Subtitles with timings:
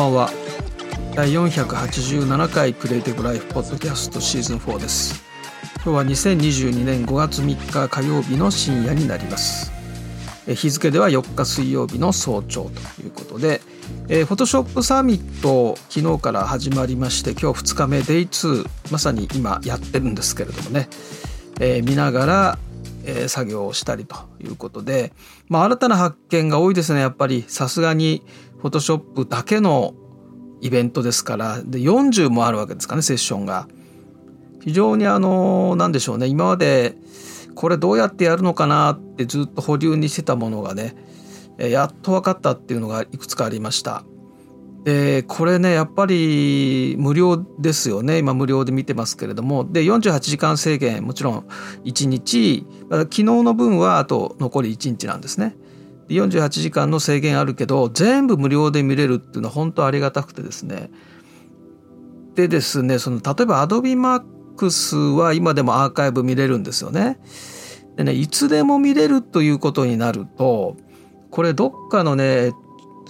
[0.00, 0.30] こんばんは。
[1.14, 5.22] 第487回クリエイティブライフポッドキャストシーズン4です。
[5.74, 9.70] 今日は2022年5月3日火曜日の深夜になります。
[10.46, 13.60] 日付では4日水曜日の早朝ということで
[14.08, 20.88] えー、フォトショップサミット昨日から始まりまして今日2日目デイ2まさに今やってるんですけれどもね、
[21.60, 22.58] えー、見ながら、
[23.04, 25.12] えー、作業をしたりということで、
[25.48, 27.44] まあ、新たな発見が多いですねやっぱり。
[27.48, 28.22] さすがに
[28.60, 29.94] フォトショップだけの
[30.60, 33.68] イベントですからで40もあるわけですかねセッションが。
[34.62, 36.96] 非常にあの何でしょうね今まで
[37.54, 40.94] これどうやってやるのかなってずっと保留にしてたものがね
[41.58, 44.04] やっと分かったっていうのがいくつかありました。
[44.84, 51.48] でこれねやっぱり無料ですよね今無料で見てますけれどもで48時間制限もちろん
[51.84, 55.54] 1日昨日の分はあと残り1日なんですね。
[56.14, 60.90] 48時間の制限あるけど全部無料で見れるっていうのは本当ありがたくてですね
[62.34, 67.18] でですねその例えば AdobeMax は今でもアーカイブ見れるんですよね。
[67.96, 70.76] でねいつでも見れるということになると
[71.30, 72.52] これどっかのね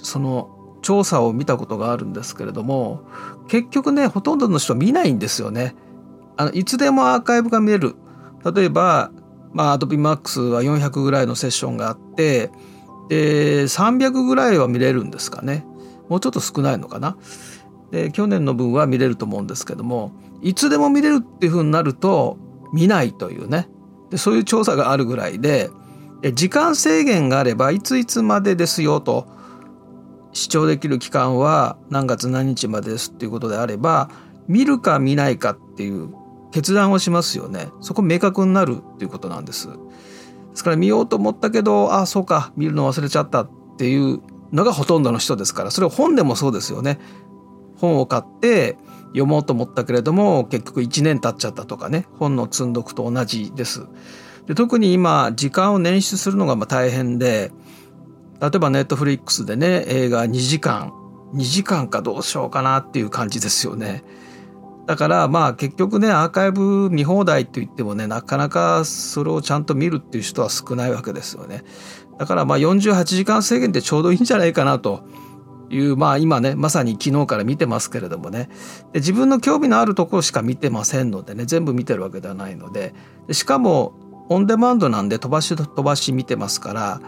[0.03, 3.03] その調査を見たことがあるんですけれども
[3.49, 5.75] 結局ねほとんどの人見ないんですよね。
[6.37, 7.97] あのいつでもアーカイブが見れる
[8.55, 9.11] 例えば、
[9.53, 12.51] まあ、Adobe Max は400ぐらいのセッションがあって
[13.11, 15.67] で300ぐらいは見れるんですかね。
[16.09, 17.17] もうちょっと少ないのかな。
[17.91, 22.39] で去年の分は見れると思うんですけどもいつでも見れるっていうふうになると
[22.73, 23.69] 見ないというね。
[24.11, 25.71] でそういう調査があるぐらいで
[26.35, 29.27] 時間制限があればいついつまでですよと
[30.33, 34.09] 視聴できる期間は何月何日までですっていうことであれば
[34.47, 36.15] 見るか見ないかっていう
[36.53, 37.69] 決断をしますよね。
[37.81, 39.69] そこ明確になるっていうことなんです。
[40.51, 44.21] ですから見ようと思ったけどああそうか見るの忘れちゃったっていう
[44.53, 46.99] のがほとんどの人ですからそれは本でもそうですよね
[47.77, 48.77] 本を買って
[49.09, 53.87] 読もうと思ったけれども結局1年経っちゃったとかね本の積んどくと同じです
[54.47, 57.53] で特に今時間を捻出するのがま大変で
[58.41, 60.93] 例えばネットフリックスでね映画2時間
[61.35, 64.03] 2時間かどうしようかなっていう感じですよね。
[64.91, 71.63] だからまあ結局ねアーカイブ見放題って言ってもねなかなかそれをちゃんと見るっていう人は少ないわけですよね。
[72.19, 75.05] だからまあ48時間制限ってちょうどいいんじゃないかなと。
[75.73, 78.49] いうまあ今ねまさに昨日から見てますけれどもね。
[78.93, 82.93] で自分の興味のあるところしか見てませんのでね全部見てるわけではないので。
[83.31, 83.93] しかも
[84.29, 87.01] オンデマンドなんで飛ばし飛ばし見てますから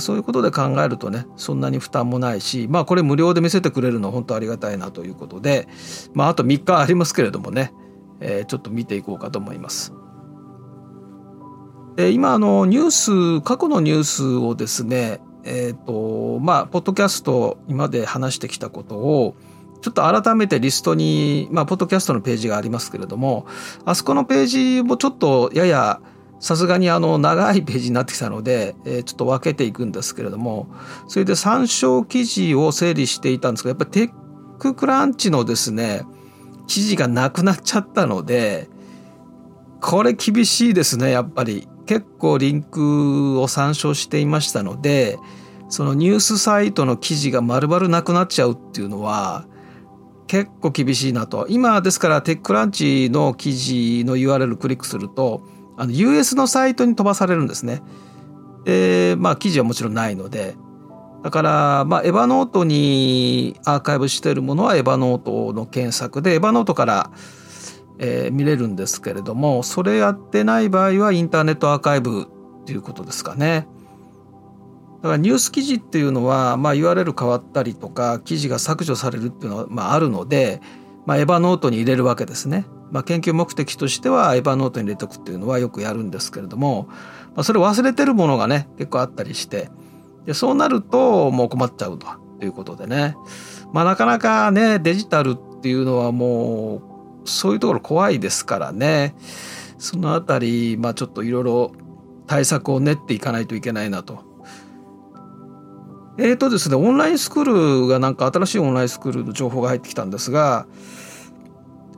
[0.00, 5.66] そういうことで考えるとねそんなに負担もないしまあこれ無料で見せてくれるの本当ありがたいなということで
[6.12, 7.72] まああと3日ありますけれどもね、
[8.20, 9.92] えー、ちょっと見ていこうかと思います。
[11.96, 19.34] で今あのニュース過去のニュースをですねえっ、ー、とまあポッドキャスト今で話してきたことを
[19.80, 23.46] ちょっと改めてリストにまあポッドキャストのページがありますけれども
[23.84, 26.00] あそこのページもちょっとやや
[26.40, 30.68] さすがにあの長いページになってきたので、えー、ちょっと分けていくんですけれども
[31.08, 36.02] それで参照記事を整理していたんですけどやっぱりテッククランチのですね
[36.66, 38.68] 記事がなくなっちゃったので
[39.80, 41.68] これ厳しいですねやっぱり。
[41.88, 45.18] 結構リンクを参照していましたので
[45.70, 49.46] そのニュースサイトの記事が丸々なくなっちゃうっていうのは
[50.26, 51.46] 結構厳しいなと。
[51.48, 55.40] 今ですからテッククランチの記事の URL クリックすると
[55.78, 57.82] あの US のサイトに飛ばされるんですね。
[58.64, 60.56] でまあ記事はもちろんないので
[61.22, 67.10] だからまあエヴァノートにアーカイブしているものはエヴァノートの検索でエヴァノートから、
[67.98, 72.22] えー、見れるんですけれどもそれやってない場合はインターネットアーカイブ
[72.62, 73.68] っていうことですかね。
[75.00, 80.60] だからニュース記事っていうのは、まあ、URL 変わったりとか記事が削除されるっていうのは、まあ、あるので、
[81.06, 82.66] まあ、エヴァノートに入れるわけですね。
[82.90, 86.88] まあ、研究目的としてはエヴァノートに入れとくっていうのはよくやるんですけれども、
[87.34, 89.70] まあ、それ忘れてるものがね結構あったりして
[90.24, 92.06] でそうなるともう困っちゃうと
[92.44, 93.16] いうことでね、
[93.72, 96.82] まあ、なかなかねデジタルっていうのはも
[97.24, 99.14] うそういうところ怖いですからね
[99.78, 101.72] そのあたり、まあ、ちょっといろいろ
[102.26, 104.28] 対策を練っていかないといけないなと。
[106.20, 110.66] えーとですね、オンラインスクールがなんか新しいオンラインスクールの情報が入ってきたんですが、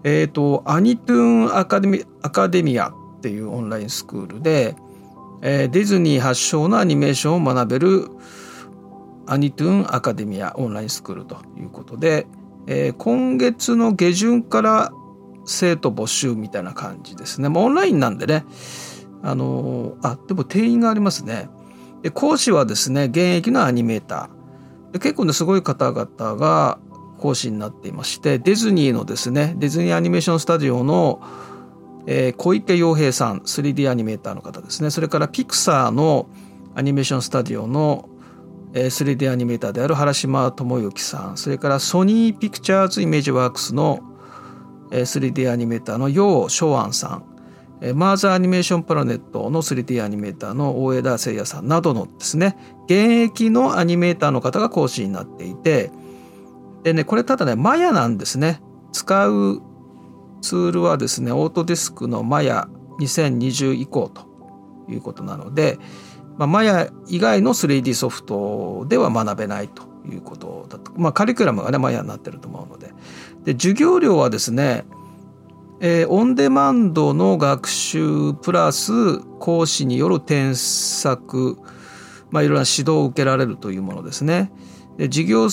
[0.04, 1.20] えっ、ー、と、アニトゥー
[1.54, 4.76] ンアカデミアカデミアっていうオンラインスクールで、
[5.42, 8.08] えー、ディズニー発祥のアニメーションを学べる
[9.26, 12.26] アニトゥーンアカデミアオンラインスクールということで、
[12.66, 14.92] えー、今月の下旬から
[15.44, 17.48] 生徒募集みたいな感じですね。
[17.48, 18.44] まあ、オンラインなんでね、
[19.22, 21.48] あのあ、でも定員がありますね。
[22.02, 24.98] で講師はですね、現役のアニメーター。
[24.98, 26.78] 結構ね、すごい方々が
[27.20, 31.20] 講師になっていましてディズニーのですねディズニーアニメーションスタジオの、
[32.06, 34.90] えー、小池洋平さん 3D アニメーターの方ですね。
[34.90, 36.28] それからピクサーの
[36.74, 38.08] アニメーションスタジオの
[38.72, 41.36] 3D アニメーターである原島智之さん。
[41.36, 44.00] それからソニーピクチャーズイメージワークスの
[44.90, 47.30] 3D アニメーターの楊翔安さん。
[47.94, 55.90] マーズアニメーションプラネットの 3D アニメーターの大枝誠也さんなどのですね現役のアニメーターの方が講師になっていて
[56.82, 58.60] でねこれただねマヤなんですね。
[58.92, 59.62] 使う
[60.42, 62.68] ツールはですねオートディスクのマヤ
[62.98, 64.26] 2020以降と
[64.88, 65.78] いうことなので、
[66.36, 72.92] まあ、マヤ以外の 3D ソフトでは学べないということだと、まあ、カリキュラムがねマヤになってると思うので。
[73.44, 74.84] で授業料はですね、
[75.80, 81.56] えー、オンデマンドの学習プラス講師による添削、
[82.30, 84.52] まあ、いろんな指導を受けられるというものですね。
[84.98, 85.48] で授業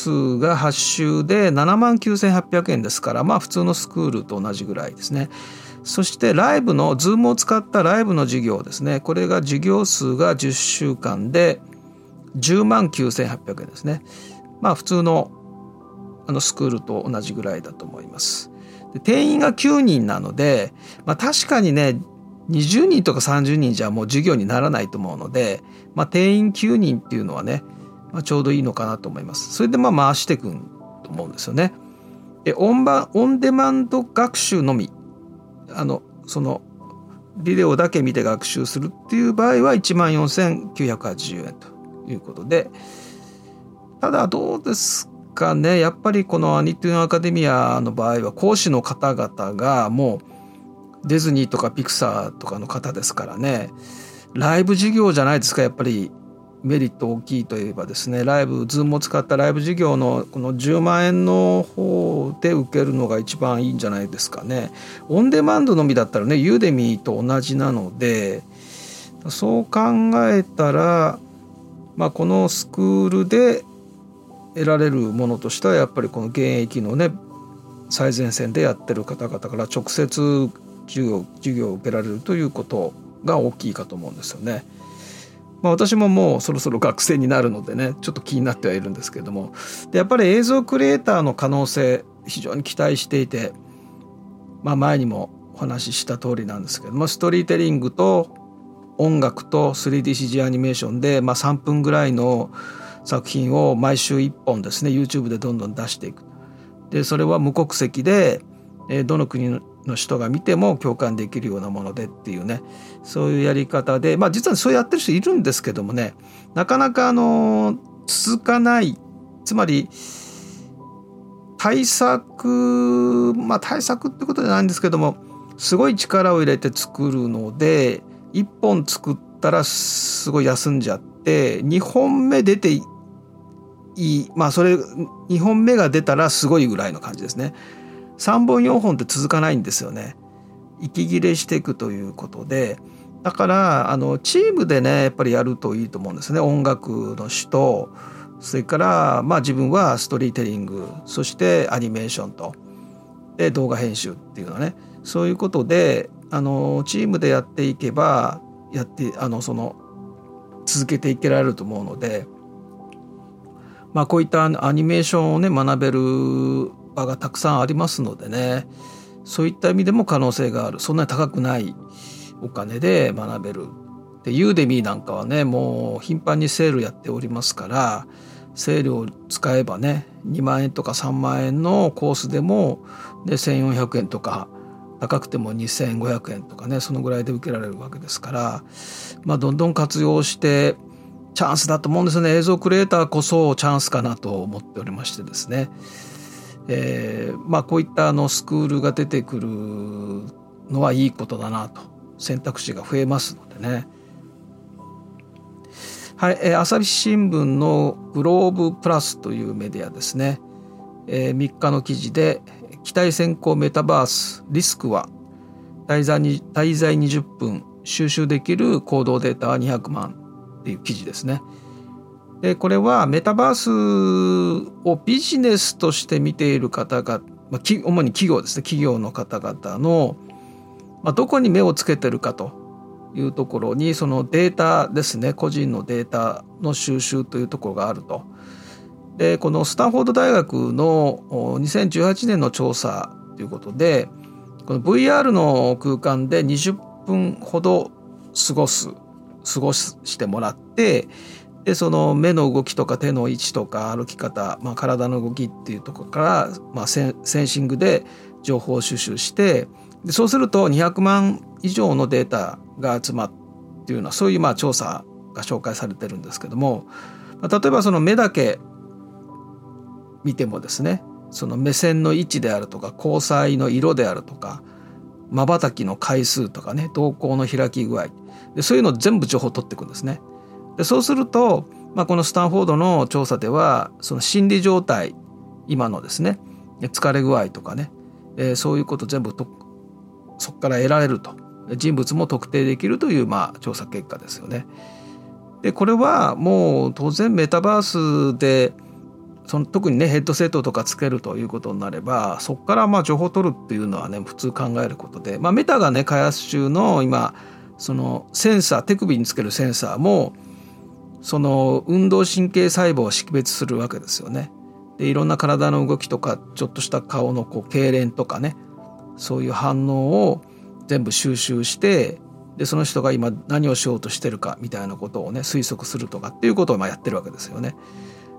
[0.00, 5.28] 数が8週で7万9800円ですからまあ普通のスクールと同じぐらいですね。
[5.82, 9.00] そしてライブの Zoom を使ったライブの授業ですね。
[9.00, 11.60] これが授業数が10週間で
[12.36, 14.02] 10万9800円ですね。
[14.60, 15.30] まあ普通の
[16.26, 18.50] あのスクールと同じぐらいだと思います。
[18.92, 20.72] で定員が9人なので、
[21.06, 22.00] まあ、確かにね
[22.50, 25.62] 20人とか30人じゃもう授業にならないと思うので、
[25.94, 27.62] まあ、定員9人っていうのはね、
[28.12, 29.52] まあ、ちょうどいいのかなと思います。
[29.52, 30.50] それでまあ回していく
[31.02, 31.72] と思うんですよね。
[32.44, 34.90] でオンバオンデマンド学習のみ。
[35.72, 36.62] あのその
[37.36, 42.70] ビデオだけ見て学習するっていう場合は1万4980円ということで。
[44.00, 45.78] ただどうですかね。
[45.78, 50.20] やっぱりこのアニトゥーンアカデミアの場合は講師の方々がも
[51.04, 53.70] うディズニーとかピクサーとかの方ですからね。
[54.34, 56.10] ライブ授業じゃないですかやっぱり。
[56.62, 64.70] メリット大きいといえばですねライブズームを使ったライブ授業のこの10万円の方で受けるのが一番いいんじゃないですかね
[65.08, 68.42] オンデマンドのみだったらねユーデミーと同じなので
[69.28, 69.80] そう考
[70.30, 71.18] えたら、
[71.96, 73.64] まあ、このスクールで
[74.54, 77.10] 得られるものとしてはやっぱりこの現役のね
[77.90, 80.50] 最前線でやってる方々から直接
[80.86, 82.92] 授業授業を受けられるということ
[83.24, 84.64] が大きいかと思うんですよね。
[85.62, 89.52] まあ、私ももうそろそろ学生になるのでねちょっと気になってはいるんですけども
[89.90, 93.52] でやっぱり映像クリエイターの可能性非常に期待していて、
[94.62, 98.34] まあ、前にもお話しした通りなんですけどもストリーテリングと
[98.98, 102.50] 音楽と 3DCG アニメーションで、まあ、3分ぐらいの
[103.04, 106.24] 作品を毎週1本ですね YouTube でどんどん出していく。
[106.90, 108.42] でそれは無国籍で
[109.06, 112.60] どの国の人が見ても共感できるようなものでっていうね
[113.02, 116.14] そういうやり方でまあ実はそうやってる人いるんですけどもね
[116.54, 118.98] なかなかあの続かない
[119.44, 119.88] つまり
[121.58, 125.16] 対策まあ対策ってことじゃないんですけども
[125.56, 132.82] すごい力を入れて作るので1本作ったらすごい休んじゃって2本目出てい
[133.96, 137.54] いまあそれ2本目が出たらすごいぐらいの感じですね。
[138.20, 140.14] 3本4本って続かないんですよね。
[140.78, 142.78] 息切れしていくということで。
[143.22, 146.38] だからあのチームでねやっぱりやるといいと思うんですね。
[146.40, 147.90] 音楽の人と
[148.38, 152.54] それからまあ自分はストリーテリングそしてアニメーションと。
[153.38, 154.74] で動画編集っていうのはね。
[155.02, 159.76] そういうことであのチームでやっていけばやってあのその
[160.66, 162.26] 続けていけられると思うので、
[163.94, 166.70] まあ、こういったアニメーションをね学べる
[167.00, 168.66] 場がたくさんありますのでね。
[169.24, 170.80] そういった意味でも可能性がある。
[170.80, 171.74] そんなに高くない
[172.42, 173.68] お金で学べる。
[174.24, 178.06] でユーデミーなんかはねもう頻繁にセールやっておりますから
[178.54, 182.84] セールを使えばね2万円とか3万円のコースでも
[183.24, 184.48] で1,400円とか
[185.00, 188.64] 高くても2,500円とかねそのぐらいで受けられるわけですから、
[189.24, 190.76] まあ、どんどん活用して
[191.32, 192.30] チャンスだと思うんですよね。
[192.34, 195.70] 映像クリエイターこそチャンスかなと思っておりましてですね。
[196.72, 199.48] えー、まあこういったあのスクールが出てくる
[200.70, 201.80] のはいいことだなと
[202.16, 203.88] 選択肢が増えますのでね。
[206.16, 210.38] はい、えー、朝日新聞のグローブプラスというメディアですね、
[211.06, 212.42] えー、3日の記事で
[212.84, 215.08] 期待先行メタバースリスクは
[215.88, 220.14] 滞在に滞在20分収集できる行動データは200万
[220.60, 221.40] っていう記事ですね。
[222.40, 227.20] でこれはメタバースをビジネスとして見ている方が、
[227.50, 230.16] まあ、主に企業ですね企業の方々の、
[231.02, 232.52] まあ、どこに目をつけてるかと
[233.14, 238.22] いうところにそのデータですね個人のデータの収集というところがあると。
[239.16, 244.08] でこのスタンフォード大学の2018年の調査ということで
[244.64, 247.90] この VR の空間で20分ほど
[248.46, 248.88] 過ごす
[249.44, 251.08] 過ごしてもらって
[251.64, 258.04] でその目の動きとか手の位置とか歩き方、まあ、体の動きっていうところから、まあ、センシングで
[258.42, 259.68] 情報収集して
[260.04, 263.32] でそうすると200万以上のデータが集まっ
[263.84, 266.86] ていうようなそういうまあ調査が紹介されてるんですけども、
[267.40, 268.58] まあ、例えばその目だけ
[270.24, 274.62] 見てもですねその目線の位置であるとか交際の色であるとか
[275.30, 278.08] まばたきの回数とかね瞳孔の開き具合
[278.56, 280.20] でそういうのを全部情報を取っていくんですね。
[280.80, 285.14] でそうすると、まあ、このスタンフォードの調査ではその心理状態
[285.66, 286.40] 今のですね
[286.80, 287.90] 疲れ具合とかね、
[288.38, 289.46] えー、そういうこと全部と
[290.38, 291.36] そこから得られると
[291.76, 294.64] 人物も特定できるというまあ調査結果ですよね。
[295.60, 298.72] でこれはもう当然メタバースで
[299.44, 307.34] その特にねヘッドセットとかつけるということになればそこからまあ情報を取るっていうのはね普通考えることで、まあ、メタがね開発中の今
[307.76, 310.32] そのセンサー手首につけるセンサーも
[311.20, 314.50] その運動神経細胞を識別するわけですよね。
[314.98, 318.56] でいろんな体の動きとかちょっとした顔のこう痙攣とかね
[319.16, 320.42] そういう反応を
[320.86, 322.20] 全部収集して
[322.56, 327.74] でその人が今何をしようとしてるかみたいなことをね推測するとかっていうことをまあやってるわけですよね。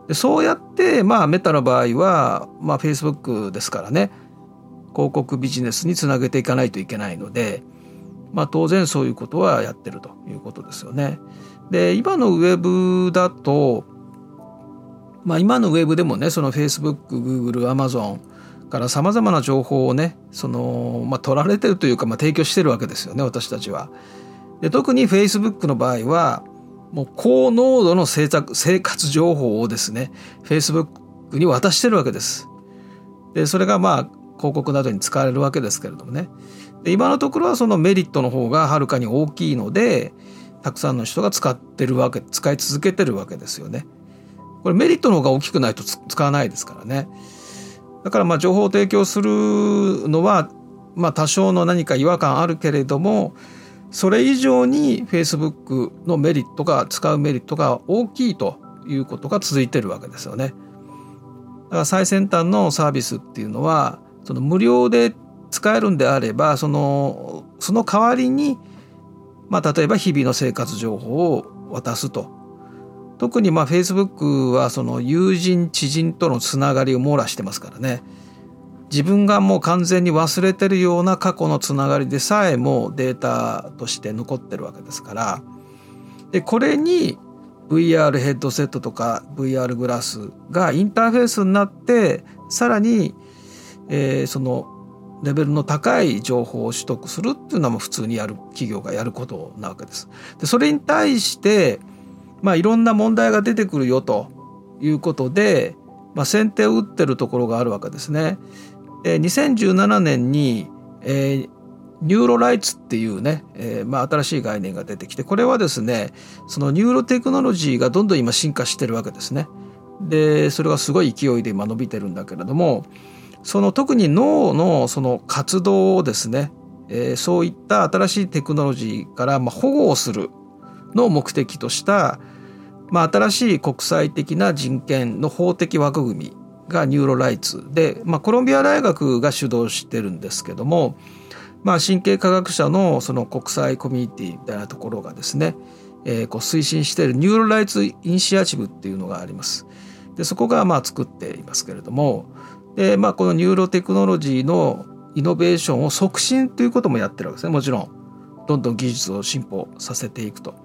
[0.07, 4.11] でそうやってまあメタの場合はまあ Facebook ですからね
[4.93, 7.63] 広告ビジネスにつなげていかないといけないので、
[8.33, 11.19] まあ、当然そういうことはやってるということですよね。
[11.69, 13.85] で今のウェブだと、
[15.23, 18.19] まあ、今のウェブでもねその Facebook、Google、Amazon
[18.69, 23.89] からさまざまな情報をねその、まあ、取られてるというか、まあ、提供してるわけですよね私たちは。
[24.61, 26.43] で特に Facebook の場合は
[26.91, 28.29] もう高濃度の生
[28.79, 30.11] 活情報をですね
[30.43, 30.87] Facebook
[31.37, 32.47] に渡してるわけです。
[33.33, 36.27] でそれがまあ広告などに使われるわけですけれどもね
[36.83, 40.13] で今のところはそのメリットの方がはるかに大きいので
[40.63, 43.85] たくさんの人が使ってるわけ使い続けてるわけですよね。
[44.63, 47.07] これメリットの方が大きくないと使わないですからね。
[48.03, 49.29] だからまあ情報を提供する
[50.07, 50.49] のは
[50.95, 53.33] まあ多少の何か違和感あるけれども
[53.91, 60.53] それ以上に Facebook のメリットが使うメリットが大きいということが続いてるわけですよね。
[61.65, 65.13] だから最先端のサービスっていうのはその無料で
[65.49, 68.57] 使えるんであればそのその代わりに、
[69.51, 72.31] まあ、例えば日々の生活情報を渡すと。
[73.17, 78.01] 特にまあ Facebook はその友人知人とのつながりを網羅してますからね。
[78.89, 85.43] 自分がもう完全に忘れてるような過去のつながりでさえもデータとして残ってるわけですから。
[86.31, 87.17] でこれに
[87.67, 93.13] VR ヘッドセットとか VR グラスがインターフェースになってさらに、
[93.89, 94.80] えー、その
[95.23, 100.09] レベルの高い情報を取得するっていうのは普通にやる企業がやることなわけです。
[100.39, 101.79] でそれに対して
[102.41, 104.27] まあいろんな問題が出てくるよと
[104.81, 105.75] いうことで、
[106.15, 108.37] まあ、先手を打ってるところがあるわけですね。
[109.03, 110.67] で2017年に、
[111.01, 111.49] えー、
[112.01, 116.11] ニューロライツっていうね、えーまあ、新しい概念が出てきてこれはですね
[116.47, 119.47] そのニューロテクノロジーがどんどん今進化してるわけですね。
[120.01, 122.85] でそれがすごい勢いで今伸びてるんだけれども
[123.43, 126.51] その特に脳のその活動をですね、
[126.89, 130.29] えー、そういった新しいテクノロジーからまあ保護をする
[130.93, 132.19] のを目的とした、
[132.89, 140.97] まあ、新しい国際的な人権の法的枠組みがニューロライツで、まあ、コロンビア大学が主導してるんですけども、
[141.63, 145.55] まあ、神経科学者のその国際コミュニティみたいなところがですね、
[146.05, 149.65] えー、こう推進しているニューロライツイニシアチブっていうのがあります。
[150.15, 152.25] でそこがまあ作っていますけれども
[152.75, 154.85] で、まあ、このニューロテクノロジーの
[155.15, 160.55] イノベーションを促進ということもやってるわけですねもちろんどんどん技術を進歩させていくと。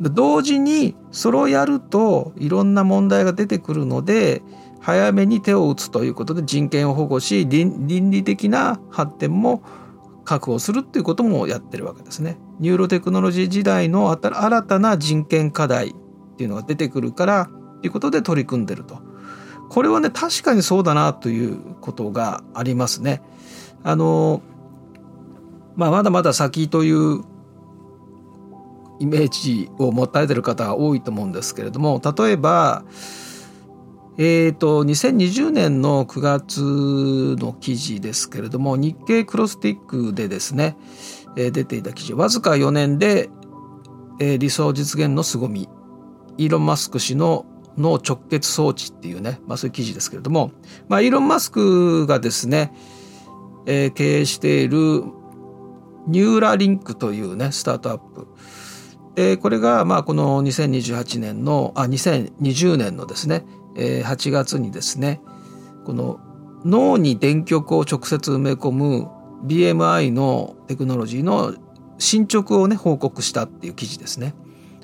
[0.00, 4.42] で同時にそれをやるといろんな問題が出てくるので
[4.80, 9.62] 早めに手を打つということで人権を保護し倫理的な発展も
[10.24, 12.38] 確保するっていうこともやってるわけですね。
[12.60, 15.92] ニューロテクノロジー時代の新たな人権課題っ
[16.36, 17.50] ていうのが出てくるから
[17.80, 18.98] ということで取り組んでると。
[19.68, 23.22] これはね確かにそうだなということがありますね。
[23.82, 24.42] あの
[25.76, 27.22] まあ、まだまだ先という
[28.98, 32.84] イメージを持たれてる方が多いと思うんですけれども例えば
[34.18, 40.78] えーと、2020年の9月の記事ですけれども日経クロスティックでですね、
[41.36, 43.28] えー、出ていた記事わずか4年で、
[44.18, 45.68] えー、理想実現の凄み
[46.38, 47.44] イーロン・マスク氏の
[47.76, 50.50] 脳直結装置っていうね、まあ、そういう記事ですけれども、
[50.88, 52.72] まあ、イーロン・マスクがですね、
[53.66, 55.04] えー、経営している
[56.06, 58.28] ニューラリンクというねスタートアップ
[59.14, 65.20] でこれがまあこの2028年のあ2020年のですね、えー、8月にですね
[65.84, 66.20] この
[66.64, 69.08] 脳に電極を直接埋め込む
[69.44, 71.54] BMI のテクノロジーの
[71.98, 74.34] 進捗をね報告したっていう記事ですね。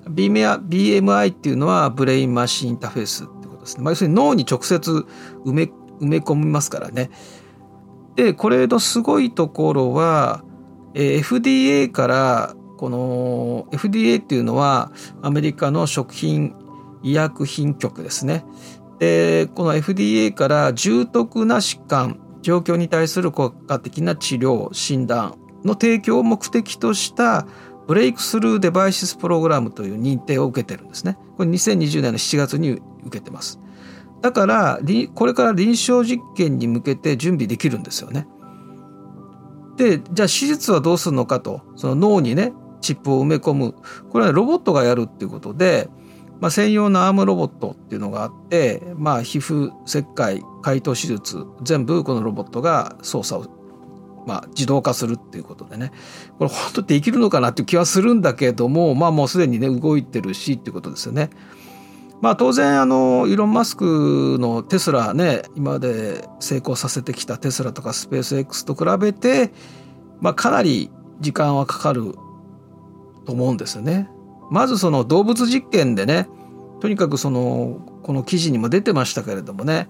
[0.09, 3.85] BMI っていうのはブレインマシンインターフェースってことですね。
[3.85, 5.07] まあ、要するに脳に直接
[5.45, 5.63] 埋め
[6.01, 7.11] 埋め込みますからね。
[8.17, 10.45] でこれのすごいところは、
[10.95, 14.91] えー、FDA からこの FDA っていうのは
[15.23, 16.55] アメリカの食品
[17.03, 18.45] 医薬品局ですね。
[18.99, 27.47] でこの FDA から重篤な疾患状況に対する効果的な治療診断の提供を目的とした
[27.87, 31.19] ブレイクスルーデバイシスプログラムという認定を受けてるんですね。
[31.37, 33.61] これ2020年の7月に受けてます。
[34.21, 34.81] だから
[35.15, 38.27] これから臨床実験に向けて準備できるんですよね。
[39.77, 43.75] でじゃあ手術はどうするのかとその脳にねチップを埋め込む
[44.11, 45.89] これはロボットがやるっていうことで、
[46.41, 53.62] まあ、専用のアームロボットっていうのがあって、まあ、皮膚切開解凍手術全部このロボットが操作を
[54.27, 55.91] まあ、自動化するっていうことでね
[56.39, 61.31] これ本当できるのかなっていう気はするんだけどもまあもうすでにね動いてるしっていうことですよね。
[62.21, 69.53] まあ当然あのイーロン・マスクのテスラね今まで成功させてきたテスラとかスペース X と比べて、
[70.21, 72.15] まあ、かなり時間はかかる
[73.25, 74.09] と思うんですよね。
[74.51, 76.29] まずその動物実験でね
[76.81, 79.89] とにかくそのこの記事にも出てましたけれどもね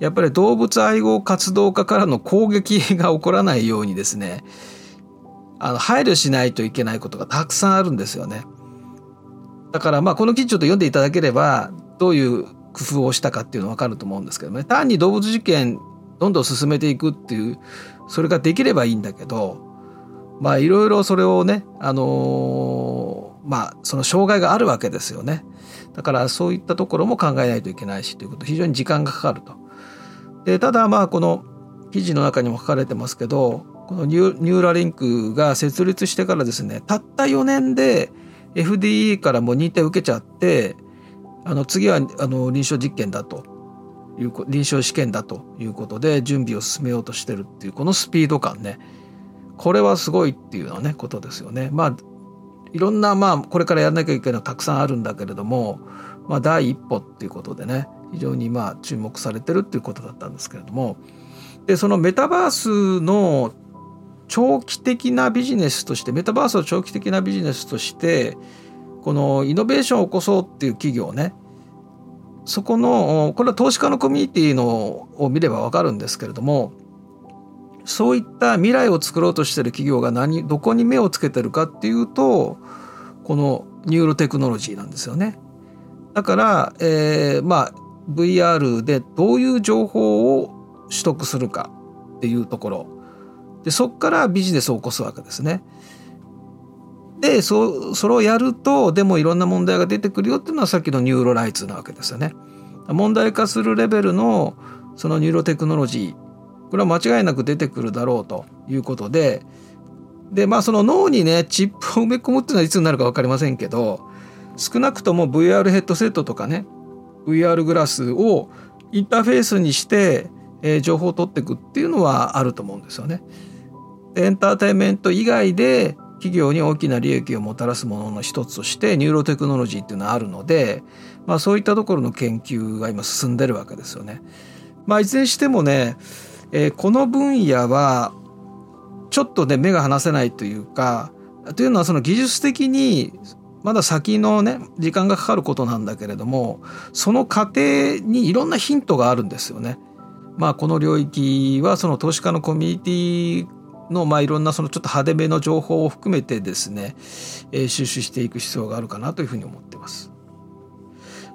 [0.00, 4.42] やっぱり動物愛護活動家からの攻撃が起こらないようにですね
[5.58, 8.44] あの配慮しないといけないことがたくさんあるんですよね。
[9.72, 15.78] だからまあこの記事ちょっと読んでいただければどういう工夫をしたかっていうの分かると思うんですけどね単に動物実験
[16.18, 17.58] どんどん進めていくっていう
[18.08, 19.58] それができればいいんだけど
[20.40, 25.44] まあいろいろそれをねあのー、まあその障害があるわけですよね
[25.94, 29.59] だからそういったところも考えないといけないしということ非常に時間がかかると。
[30.44, 31.44] でただまあこの
[31.90, 38.12] 記事の中にも書かれてますけどこのニューラリンクが設立してからですねたった4年で
[38.54, 40.76] FDA からも認定を受けちゃって
[41.44, 43.44] あの次はあの臨床実験だと
[44.18, 48.78] いう臨床試験だということで準備を進めようとしてるっていうこのスピード感ね
[49.56, 51.68] これはすごいっていうのはねことですよね。
[51.72, 51.96] まあ
[52.72, 55.80] いろんなまあこれからやらなきゃいけないのはたくさんあるんだけれども、
[56.28, 60.96] まあ、第一歩っていうことでね非常にまあ注目されてるっていうことだったんですけれども
[61.66, 63.52] でそのメタバースの
[64.28, 68.36] 長期的なビジネスとしてメタバースを長期的なビジネスとして
[69.02, 71.34] このイノベーションを起こそうっていう企業ね
[72.44, 76.72] そこのこれは投資家のコミュニティのを見れば分かるんですけれども
[77.84, 82.58] そういった未来を作ろうとしてる企業が何どこに目をつけてるかっていうと
[83.24, 85.38] このニューロテクノロジーなんですよね。
[86.14, 87.74] だから、えー、まあ
[88.08, 91.70] VR でどういう情報を取得するか
[92.16, 92.86] っていうところ
[93.64, 95.62] でそこからビジネスを起こすわけですね。
[97.20, 102.32] でそそれをやるとでもいろんな問題が出てくるよっていうのはさっきのニューロライツなわけですよね。
[102.88, 104.54] 問題化するレベルの
[104.96, 106.30] そのニューロテクノロジー
[106.70, 109.42] これは間違いなく出てくるだろうということで
[110.32, 114.08] でまあその脳にねチップを埋め込むっていうのはいつになるか分かりませんけど
[114.56, 116.64] 少なくとも VR ヘッドセットとかね
[117.26, 118.50] VR グラスを
[118.92, 120.30] インターフェースにして、
[120.62, 123.22] えー、情報を取っていくっていうのはあると思うんですよね。
[124.16, 130.82] エンターテインメント以外で企業に大きな利益をもたらすものの一つとしてニューロテクノロジーっていうのはあるので、
[131.26, 134.20] まあ、そういったところの研究が今進んでるわけですよね。
[134.86, 135.96] まあ、いずれにしてもね、
[136.52, 138.12] えー、この分野は
[139.10, 141.12] ちょっとね目が離せないというか
[141.56, 143.12] というのはその技術的に
[143.62, 146.60] まだ先のね時間がかかることなんだけれども
[146.92, 149.78] その過程にいろんなヒントがあるんですよね。
[150.36, 156.94] まあこの領域はその投資家のコミュニティの、まあ、いろんなそのちょっと派手めの情報を含めてですね、
[157.52, 160.10] えー、収集していく必要があるかなというふうに思ってます。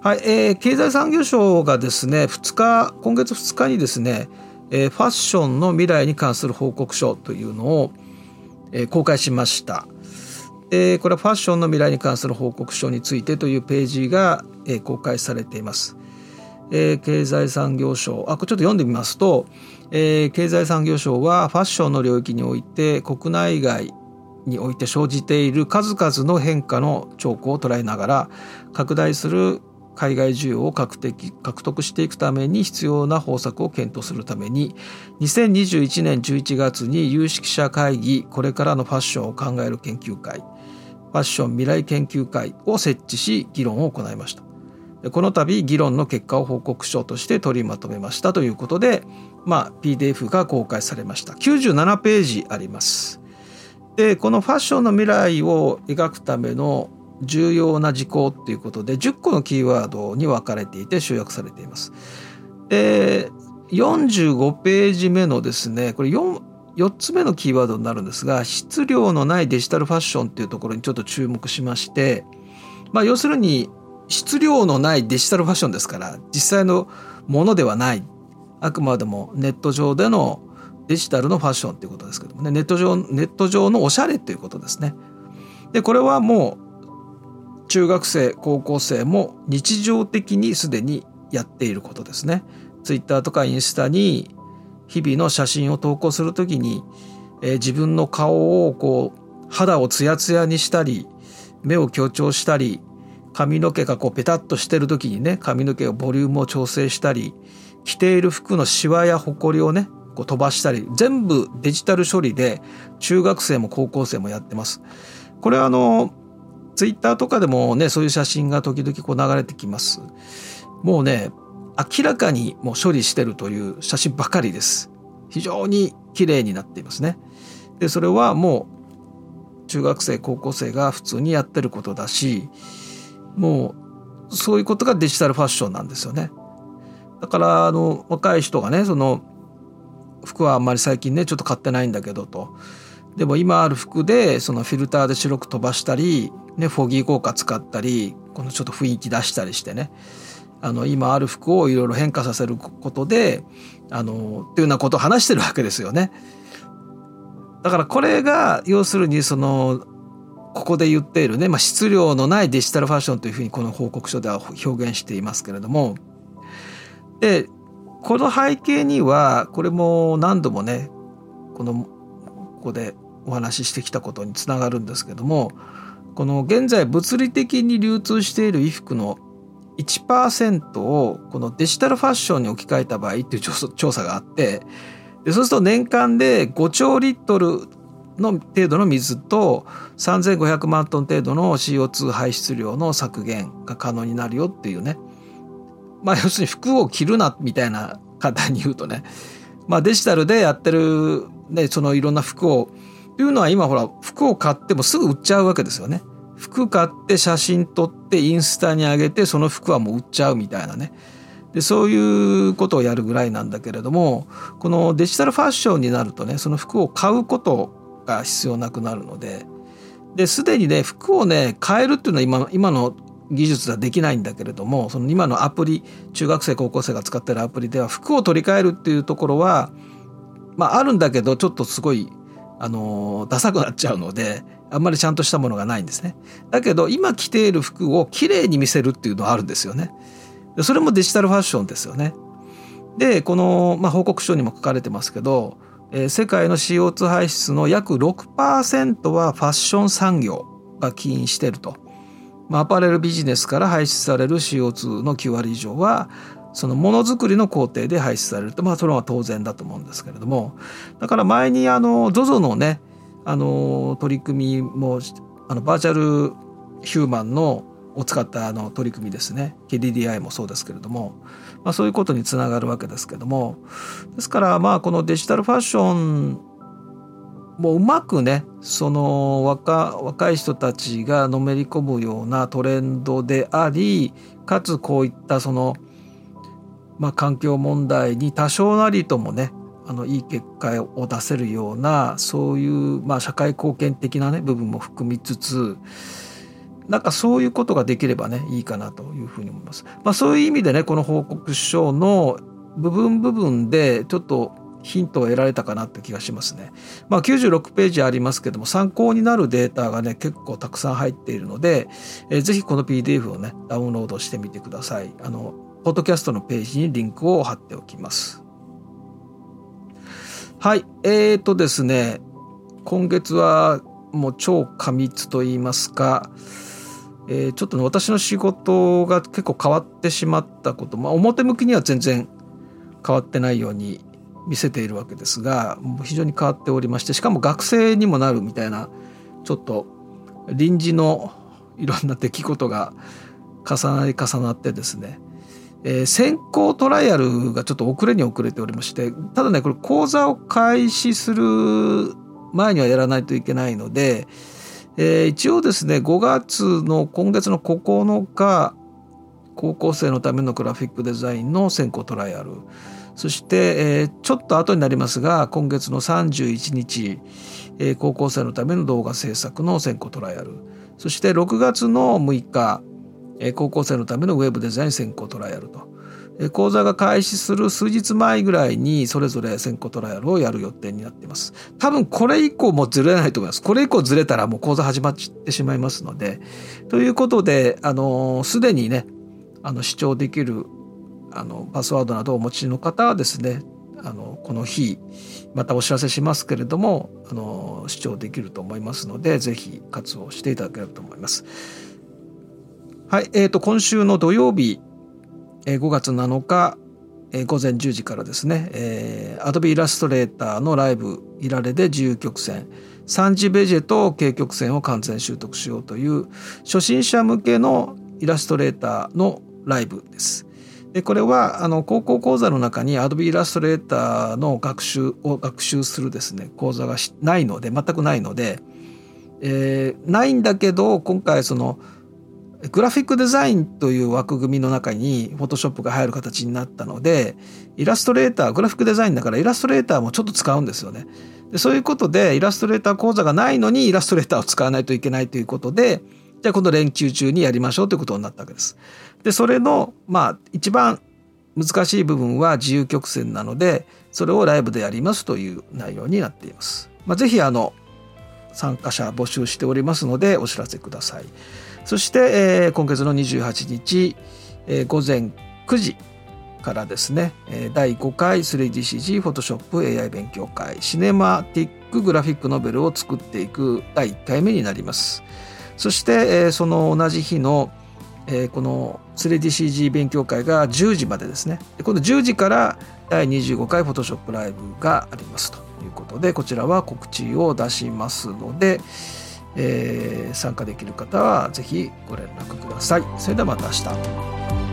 [0.01, 4.29] はい、えー、経済産業省がですね2日今月2日にですね、
[4.69, 7.91] えー、ファッションの未来に関する報告書というのを、
[8.71, 9.87] えー、公開しました。
[10.71, 15.97] えー、これはファッションの未来に関する報告書についてというページが、えー、公開されています。
[16.71, 19.45] えー、経済産業省あこれちょっと読んでみますと、
[19.91, 23.93] えー、経済産業省はファッションの領域において国内外
[24.47, 28.29] において生じている数々の変化の兆候を捉えながら
[28.73, 29.61] 拡大する
[29.95, 34.75] 海外需要を獲得していくために必要な方策を検討するために
[35.21, 44.43] 2021年11月に有識者会議これからのファッションを考える研究会ァッション未来研究会を設置し議論を行いました。
[45.11, 49.03] この度議論の結果を報告書として取りまとめましたということで、
[49.45, 51.33] まあ、PDF が公開されました。
[51.33, 53.21] 97ページあります。
[53.95, 56.89] でこのファッションの未来を描くための
[57.21, 61.93] 重要な事項っていうことで10個のキーワードに分かれていて集約されています。
[62.67, 63.29] で
[63.71, 66.41] 45ページ目のですねこれ 4,
[66.77, 72.25] 4つ目のキーワードになるんですが質量のないデジタルファッションっていうところにちょっと注目しまして
[72.91, 73.69] まあ要するに
[74.07, 76.89] 質量のないデジタルファッションですから実際の
[77.27, 78.03] ものではない
[78.61, 80.41] あくまでもネット上での
[80.87, 84.93] デジタルのファッションっていうことですけどもねネット上ネット上のおしゃれっていうことですね。
[85.71, 92.43] でこれはもう中学生高校生も日常的にすでにやっていることですね。
[92.83, 94.35] ツイッターとかインスタに
[94.87, 96.83] 日々の写真を投稿するときに、
[97.41, 101.07] えー、自分の顔をこう肌をツヤツヤにしたり
[101.63, 102.81] 目を強調したり
[103.33, 107.33] 髪の毛がこうペタッとしてる時にね髪の毛をボリュームを調整したり
[107.83, 112.61] 着ている服のシワやホコリをねこう飛ばしたり全部デジタル処理で
[112.99, 114.81] 中学生も高校生もやってます。
[115.41, 116.13] これはあの
[116.75, 120.01] ツイッターとかでもねそういう写真が時々こう流れてきます。
[120.83, 121.31] もうね
[121.77, 124.91] 明らかにもう処理してるという写真ばかりです。
[125.29, 127.17] 非常に綺麗になっていますね。
[127.79, 128.67] でそれはも
[129.63, 132.47] う中学生高校生が普通にやってることだし
[133.35, 133.75] も
[134.29, 136.31] うそういうことがデジタルファッションなんですよね。
[137.21, 139.21] だからあの若い人がねその
[140.23, 142.55] 服はあんまり最近ねちょっと買ってないんだけどと
[143.15, 149.91] でも今ある服でそのフィルターで白く飛ばしたり、ね、フォギー効果使ったりこのちょっと雰囲気出したりしてね
[150.61, 153.43] あの今ある服をいろいろ変化させることで
[153.91, 156.11] あのっていうようなことを話してるわけですよね。
[157.63, 159.85] だからこれが要するにその
[160.53, 165.95] ここで言っているね、まあ、質量のないデジタルファッションというふうにこの報告書では表現していますけれども
[167.19, 167.47] で
[168.03, 170.89] この背景にはこれも何度もね
[171.55, 172.93] このここで
[173.25, 175.51] お話ししてきたことにつながるんですけども
[176.13, 179.17] この現在物理的に流通している衣服の
[179.77, 184.61] 1%をこのデジタルファッションに置き換えた場合っていう調査があって
[185.23, 187.67] でそうすると年間で5兆リットル
[188.17, 189.65] の程度の水と
[189.97, 194.97] 3500万トン程度の CO2 排出量の削減が可能になるよっていうね
[196.03, 199.03] まあ要するに服を着るなみたいな方に言うとね、
[199.67, 202.69] まあデジタルでやってるね、そのいろんな服を、
[203.17, 206.01] というのは今ほら服を買ってもすぐ売っちゃうわけですよね。
[206.45, 210.93] 服買って写真撮ってインスタに上げてその服はもう売っちゃうみたいなね。
[211.53, 214.27] でそういうことをやるぐらいなんだけれども
[214.59, 219.45] このデジタルファッションになるとねその服を買うことが必要なくなるので
[220.15, 222.95] ですでにね服をね買えるっていうのは今今の
[223.31, 229.71] 技術ではできないんだけれどもその今のアプリ中学生高校生が使ってるアプリでは服を取り替えるっていうところは
[230.57, 232.09] まああるんだけどちょっとすごい
[232.59, 236.15] あのダサくなっちゃうのであんまりちゃんとしたものがないんですね。
[236.51, 239.91] だけど今着ている服をきれいに見せるっていうのはあるんですよね。
[240.61, 242.13] それもデジタルファッションですよね。
[242.97, 245.57] でこの、まあ、報告書にも書かれてますけど、
[245.91, 250.45] えー、世界の CO2 排出の約6%はファッション産業
[250.79, 251.75] が起因していると。
[252.47, 256.09] まあ、アパレルビジネスから排出される CO2 の9割以上は
[256.53, 260.55] そのものづくりの工程で排出されるとまあそれは当然だと思うんですけれども
[260.99, 262.79] だから前にあの ZOZO のね
[263.25, 264.99] あの取り組みも
[265.49, 266.33] あのバーチャル
[266.81, 269.55] ヒューマンのを使ったあの取り組みですね。
[269.69, 271.15] KDDI もそうですけれども、
[271.63, 273.57] まあ、そういうことにつながるわけですけども。
[274.15, 276.39] ですからまあこのデジタルファッション
[277.57, 284.13] もううまくねその若若い人たちがのめり込むようなトレンドであり
[284.45, 285.75] かつこういったその、
[286.99, 289.51] まあ、環境問題に多少なりともね
[289.87, 295.77] あのいい結果を出せるようなそういう、まあ、社会貢献的な、ね、部分も含みつつ
[296.87, 299.85] なんかそういうことができればねいいかなというふうに思います。
[300.03, 302.37] まあ、そういう意味でねこの報告書の
[302.77, 306.71] 部分部分でちょっとヒントを得られたかなって気がしますね。
[307.09, 311.87] まあ、96ページありますけども参考になるデータがね結構たくさん入っているので、
[312.29, 315.11] えー、ぜひこの PDF をねダウンロードしてみてください。
[315.23, 318.44] あのポッドキャストのページにリンクを貼っておきます。
[320.65, 322.19] はい、えーとですね
[322.85, 326.31] 今月はもう超過密と言いますか
[327.27, 332.27] えー、ちょっとね私の仕事が結構変わってしまったことまあ表向きには全然
[333.05, 334.03] 変わってないように
[334.47, 338.89] 見せているわけですが非常に変わっておりましてしかも学生にもなるみたいな
[339.43, 339.85] ちょっと
[340.51, 341.31] 臨時の
[341.77, 342.91] いろんな出来事が
[343.69, 345.19] 重なり重なってですね、
[345.87, 351.43] えー、先行トライアルがちょっと遅れに遅れておりましてただねこれ講座を開始する
[352.53, 354.27] 前にはやらないといけないので、
[354.97, 358.75] えー、一応ですね5月の今月の9日
[359.55, 362.51] 高校生のためのグラフィックデザインの先行トライアル。
[363.15, 367.19] そして、えー、ちょっと後になりますが今月の31日、
[367.79, 370.51] え、高校生のための動画制作の先行トライアル。
[370.97, 372.81] そして6月の6日、
[373.53, 375.95] 高校生のためのウェブデザイン先行トライアルと、
[376.51, 381.53] 講座が開始する数日前ぐらいにそれぞれ先行トライアルをやる予定になっています。
[381.79, 383.61] 多分これ以降もずれないと思います。
[383.61, 386.41] これ以降ずれたらもう講座始まってしまいますので。
[386.89, 389.05] ということであのすでにね
[389.63, 390.65] あの視聴できる
[391.31, 393.61] あのパスワードなどをお持ちの方はですね
[394.03, 394.99] あのこの日
[395.53, 401.45] またお知らせしますけれどもあの視聴できると思いますのでぜひ活用していただければと思います。
[403.07, 404.81] はい、えーと、今週の土曜日、
[405.67, 406.75] えー、5月7日、
[407.33, 412.67] えー、午前10時からですね、えー、Adobe イラストレーターのライブいられで自由曲線
[413.05, 416.25] 3次ベジェと軽曲線を完全習得しようという
[416.63, 420.47] 初心者向けのイラストレーターのライブです。
[420.91, 428.59] でこれはあの高校講座の中に Adobe イラストレーターの学習を学習するですね講座がないので全くないので、
[429.41, 431.77] えー、ないんだけど今回その
[432.71, 437.35] グラフィックデザインという枠組みの中に Photoshop が入る形になったので
[437.77, 441.05] イラストレーターグラフィックデザインだからイラストレーターもちょっと使うんですよね。
[441.51, 446.01] でそういうことでイラストレーター講座がないのにイラストレーターを使わないといけないということで
[446.41, 448.77] じゃあこの連休中にやりましょうということになったわけです。
[449.23, 450.99] でそれのまあ一番
[451.55, 456.89] 難しい部分は自由曲線なのでそれをライブでやりますという内容になっています。
[457.05, 457.73] まあ、ぜひあの
[458.53, 461.25] 参加者募集しておりますのでお知らせください。
[461.85, 464.15] そして、えー、今月の28日、
[464.67, 465.29] えー、午前
[465.67, 465.95] 9時
[466.61, 467.31] からですね
[467.75, 475.23] 第5回 3DCG フォトショップ AI 勉強会シネマティックグラフィックノベルを作っていく第1回目になります。
[475.77, 477.71] そして、その同じ日の、
[478.51, 488.81] この 3DCG 勉強会が10時までですね今度10時から第25回フォトショップライブがありますということでこちらは告知を出しますので、
[489.55, 493.03] えー、参加できる方はぜひご連絡ください。
[493.17, 494.64] それではまた明日。